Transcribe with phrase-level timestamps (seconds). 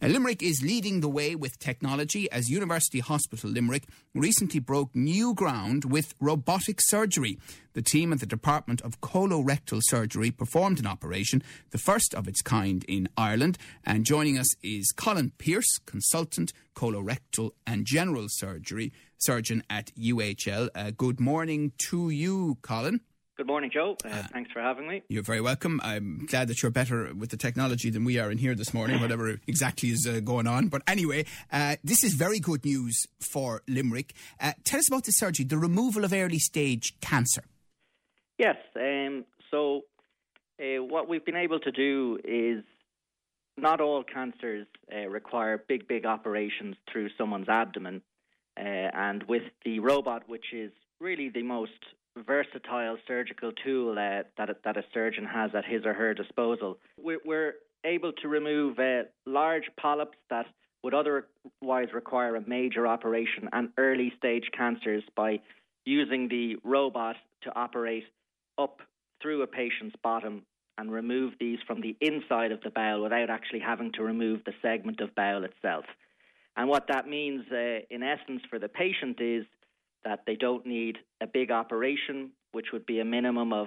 [0.00, 3.84] Now, Limerick is leading the way with technology as University Hospital Limerick
[4.14, 7.38] recently broke new ground with robotic surgery.
[7.72, 12.42] The team at the Department of Colorectal Surgery performed an operation, the first of its
[12.42, 13.56] kind in Ireland.
[13.84, 20.68] And joining us is Colin Peirce, consultant colorectal and general surgery surgeon at UHL.
[20.74, 23.00] Uh, good morning to you, Colin.
[23.36, 23.98] Good morning, Joe.
[24.02, 25.02] Uh, uh, thanks for having me.
[25.10, 25.78] You're very welcome.
[25.84, 28.98] I'm glad that you're better with the technology than we are in here this morning,
[29.02, 30.68] whatever exactly is uh, going on.
[30.68, 34.14] But anyway, uh, this is very good news for Limerick.
[34.40, 37.42] Uh, tell us about the surgery, the removal of early stage cancer.
[38.38, 38.56] Yes.
[38.74, 39.82] Um, so,
[40.58, 42.64] uh, what we've been able to do is
[43.58, 44.66] not all cancers
[45.10, 48.00] require big, big operations through someone's abdomen.
[48.56, 51.72] and with the robot, which is really the most
[52.16, 56.78] versatile surgical tool uh, that that a surgeon has at his or her disposal.
[56.98, 60.46] We're, we're able to remove uh, large polyps that
[60.82, 65.40] would otherwise require a major operation and early stage cancers by
[65.84, 68.04] using the robot to operate
[68.58, 68.80] up
[69.22, 70.42] through a patient's bottom
[70.78, 74.52] and remove these from the inside of the bowel without actually having to remove the
[74.60, 75.84] segment of bowel itself.
[76.56, 79.44] And what that means, uh, in essence, for the patient is
[80.06, 83.66] that they don't need a big operation, which would be a minimum of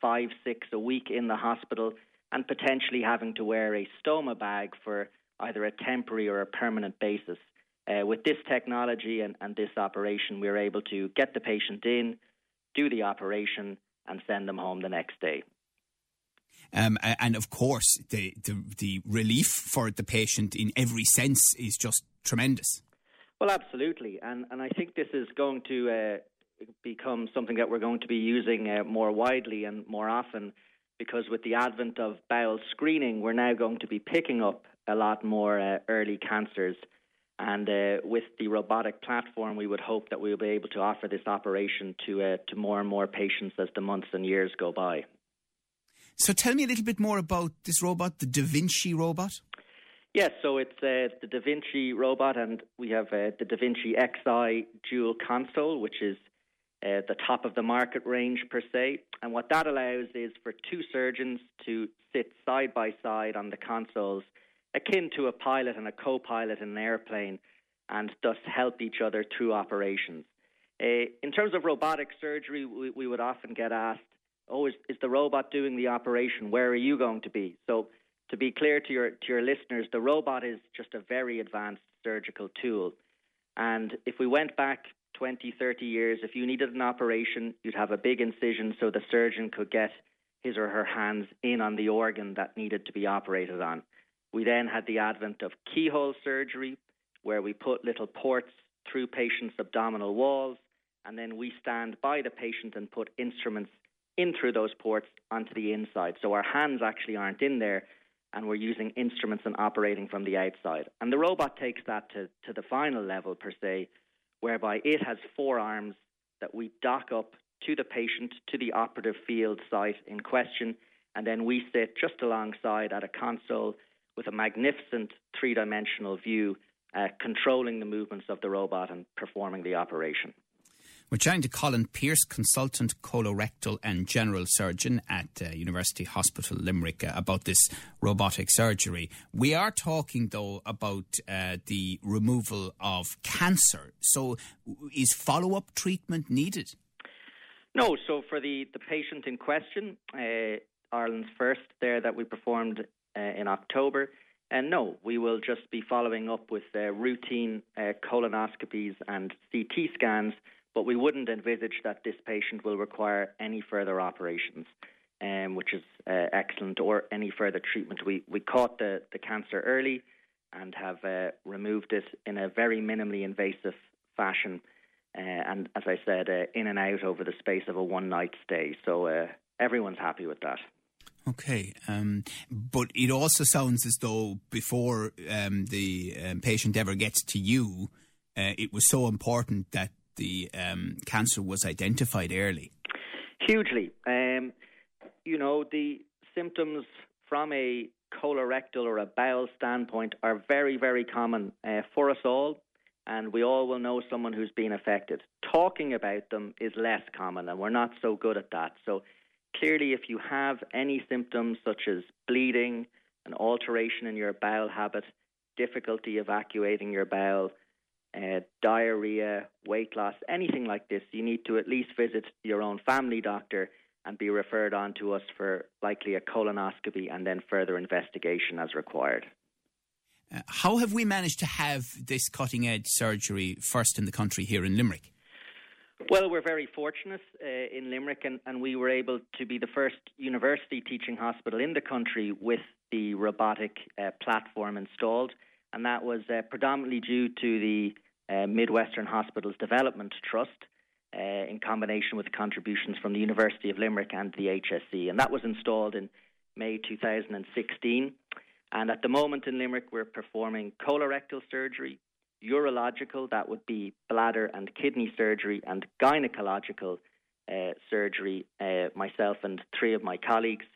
[0.00, 1.92] five, six a week in the hospital,
[2.30, 6.94] and potentially having to wear a stoma bag for either a temporary or a permanent
[7.00, 7.38] basis.
[7.88, 12.16] Uh, with this technology and, and this operation, we're able to get the patient in,
[12.76, 15.42] do the operation, and send them home the next day.
[16.72, 21.76] Um, and of course, the, the, the relief for the patient in every sense is
[21.76, 22.80] just tremendous.
[23.40, 27.78] Well, absolutely, and and I think this is going to uh, become something that we're
[27.78, 30.52] going to be using uh, more widely and more often,
[30.98, 34.94] because with the advent of bowel screening, we're now going to be picking up a
[34.94, 36.76] lot more uh, early cancers.
[37.38, 41.08] And uh, with the robotic platform, we would hope that we'll be able to offer
[41.08, 44.72] this operation to uh, to more and more patients as the months and years go
[44.72, 45.06] by.
[46.16, 49.30] So, tell me a little bit more about this robot, the Da Vinci robot.
[50.12, 53.94] Yes, so it's uh, the Da Vinci robot, and we have uh, the Da Vinci
[53.94, 56.16] Xi dual console, which is
[56.82, 59.02] uh, the top of the market range per se.
[59.22, 63.56] And what that allows is for two surgeons to sit side by side on the
[63.56, 64.24] consoles,
[64.74, 67.38] akin to a pilot and a co pilot in an airplane,
[67.88, 70.24] and thus help each other through operations.
[70.82, 74.00] Uh, in terms of robotic surgery, we, we would often get asked,
[74.48, 76.50] Oh, is, is the robot doing the operation?
[76.50, 77.56] Where are you going to be?
[77.68, 77.86] So
[78.30, 81.82] to be clear to your to your listeners, the robot is just a very advanced
[82.04, 82.92] surgical tool.
[83.56, 87.90] And if we went back 20, 30 years, if you needed an operation, you'd have
[87.90, 89.90] a big incision so the surgeon could get
[90.42, 93.82] his or her hands in on the organ that needed to be operated on.
[94.32, 96.78] We then had the advent of keyhole surgery,
[97.22, 98.50] where we put little ports
[98.90, 100.56] through patients' abdominal walls,
[101.04, 103.70] and then we stand by the patient and put instruments
[104.16, 106.14] in through those ports onto the inside.
[106.22, 107.84] So our hands actually aren't in there,
[108.32, 110.88] and we're using instruments and operating from the outside.
[111.00, 113.88] And the robot takes that to, to the final level, per se,
[114.40, 115.94] whereby it has four arms
[116.40, 117.34] that we dock up
[117.66, 120.76] to the patient, to the operative field site in question,
[121.14, 123.76] and then we sit just alongside at a console
[124.16, 126.56] with a magnificent three dimensional view,
[126.94, 130.32] uh, controlling the movements of the robot and performing the operation.
[131.10, 137.02] We're chatting to Colin Peirce, consultant colorectal and general surgeon at uh, University Hospital Limerick,
[137.02, 137.68] uh, about this
[138.00, 139.10] robotic surgery.
[139.32, 143.92] We are talking, though, about uh, the removal of cancer.
[143.98, 144.36] So,
[144.94, 146.68] is follow up treatment needed?
[147.74, 147.96] No.
[148.06, 150.60] So, for the, the patient in question, uh,
[150.92, 152.84] Ireland's first there that we performed
[153.16, 154.10] uh, in October.
[154.52, 160.34] And no, we will just be following up with uh, routine colonoscopies and CT scans
[160.74, 164.66] but we wouldn't envisage that this patient will require any further operations,
[165.20, 168.06] um, which is uh, excellent, or any further treatment.
[168.06, 170.02] We, we caught the, the cancer early
[170.52, 173.74] and have uh, removed it in a very minimally invasive
[174.16, 174.60] fashion.
[175.16, 178.08] Uh, and as I said, uh, in and out over the space of a one
[178.08, 178.76] night stay.
[178.84, 179.26] So uh,
[179.58, 180.58] everyone's happy with that.
[181.28, 187.22] Okay, um, but it also sounds as though before um, the um, patient ever gets
[187.24, 187.90] to you,
[188.36, 192.72] uh, it was so important that the um, cancer was identified early?
[193.40, 193.90] Hugely.
[194.06, 194.52] Um,
[195.24, 196.00] you know, the
[196.34, 196.84] symptoms
[197.28, 197.88] from a
[198.22, 202.62] colorectal or a bowel standpoint are very, very common uh, for us all,
[203.06, 205.22] and we all will know someone who's been affected.
[205.52, 208.72] Talking about them is less common, and we're not so good at that.
[208.84, 209.02] So,
[209.56, 212.86] clearly, if you have any symptoms such as bleeding,
[213.26, 215.04] an alteration in your bowel habit,
[215.56, 217.50] difficulty evacuating your bowel,
[218.16, 222.80] uh, diarrhea, weight loss, anything like this, you need to at least visit your own
[222.84, 223.70] family doctor
[224.04, 228.74] and be referred on to us for likely a colonoscopy and then further investigation as
[228.74, 229.26] required.
[230.34, 234.44] Uh, how have we managed to have this cutting edge surgery first in the country
[234.44, 235.12] here in Limerick?
[236.08, 239.66] Well, we're very fortunate uh, in Limerick, and, and, we were able to be the
[239.66, 242.60] first university teaching hospital in the country with
[242.90, 245.32] the robotic uh, platform installed,
[245.72, 247.94] and that was uh, predominantly due to the
[248.28, 250.50] uh, Midwestern Hospitals Development Trust.
[251.12, 255.10] Uh, in combination with contributions from the University of Limerick and the HSE.
[255.10, 256.08] And that was installed in
[256.54, 258.12] May 2016.
[258.72, 261.98] And at the moment in Limerick, we're performing colorectal surgery,
[262.48, 266.98] urological, that would be bladder and kidney surgery, and gynecological
[267.50, 268.46] uh, surgery.
[268.60, 270.66] Uh, myself and three of my colleagues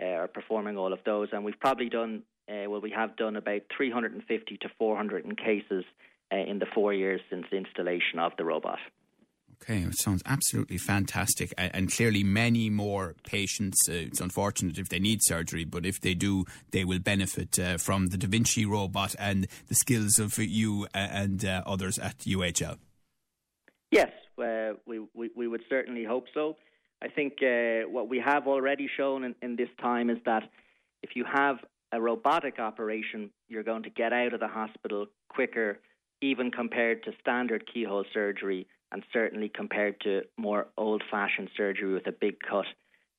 [0.00, 1.28] uh, are performing all of those.
[1.32, 5.84] And we've probably done, uh, well, we have done about 350 to 400 cases
[6.32, 8.78] uh, in the four years since the installation of the robot.
[9.62, 11.52] Okay, it sounds absolutely fantastic.
[11.58, 13.76] And, clearly, many more patients.
[13.88, 17.76] Uh, it's unfortunate if they need surgery, but if they do, they will benefit uh,
[17.76, 22.18] from the Da Vinci robot and the skills of you uh, and uh, others at
[22.20, 22.78] UHL.
[23.90, 26.56] Yes, uh, we, we, we, would certainly hope so.
[27.02, 30.44] I think uh, what we have already shown in, in this time is that
[31.02, 31.58] if you have
[31.92, 35.78] a robotic operation, you're going to get out of the hospital quicker,
[36.22, 42.06] even compared to standard keyhole surgery and certainly compared to more old fashioned surgery with
[42.06, 42.66] a big cut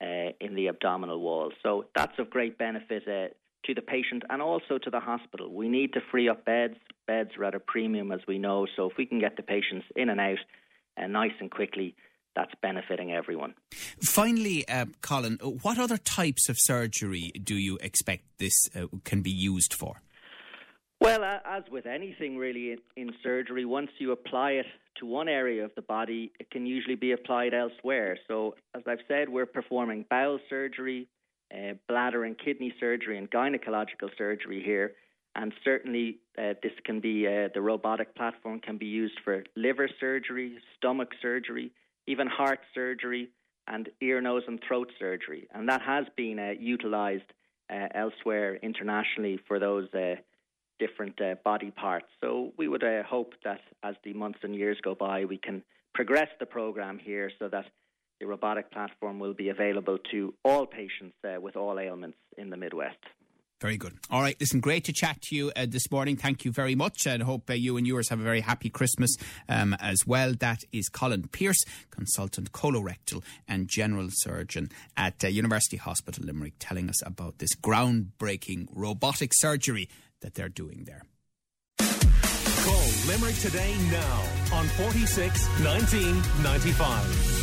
[0.02, 1.52] uh, in the abdominal wall.
[1.64, 3.34] So that's of great benefit uh,
[3.66, 5.54] to the patient and also to the hospital.
[5.54, 6.76] We need to free up beds.
[7.08, 8.68] Beds are at a premium, as we know.
[8.76, 10.40] So if we can get the patients in and out
[11.02, 11.96] uh, nice and quickly,
[12.36, 13.54] that's benefiting everyone.
[14.02, 19.32] Finally, uh, Colin, what other types of surgery do you expect this uh, can be
[19.32, 20.02] used for?
[21.02, 24.68] Well, as with anything really in, in, surgery, once you apply it
[25.00, 28.20] to one area of the body, it can usually be applied elsewhere.
[28.28, 31.08] So, as I've said, we're performing bowel surgery,
[31.52, 34.94] uh, bladder and kidney surgery, and gynecological surgery here.
[35.36, 39.90] And certainly, uh, this can be uh, the robotic platform can be used for liver
[40.00, 41.72] surgery, stomach surgery,
[42.08, 43.30] even heart surgery,
[43.68, 45.48] and ear, nose, and throat surgery.
[45.54, 47.32] And that has been uh, utilized
[47.72, 50.16] uh, elsewhere internationally for those uh,
[50.80, 52.08] different uh, body parts.
[52.22, 55.64] So we would uh, hope that as the months and years go by, we can
[55.94, 57.66] progress the program here so that
[58.20, 62.58] the robotic platform will be available to all patients uh, with all ailments in the
[62.58, 62.98] Midwest.
[63.62, 63.94] Very good.
[64.10, 64.36] All right.
[64.40, 66.18] Listen, great to chat to you uh, this morning.
[66.18, 69.16] Thank you very much and hope uh, you and yours have a very happy Christmas
[69.48, 70.34] um, as well.
[70.34, 76.90] That is Colin Peirce, consultant colorectal and general surgeon at uh, University Hospital Limerick, telling
[76.90, 79.88] us about this groundbreaking robotic surgery
[80.22, 81.04] that they're doing there.
[81.78, 84.24] Call Limerick today now
[84.54, 87.41] on 46 1995.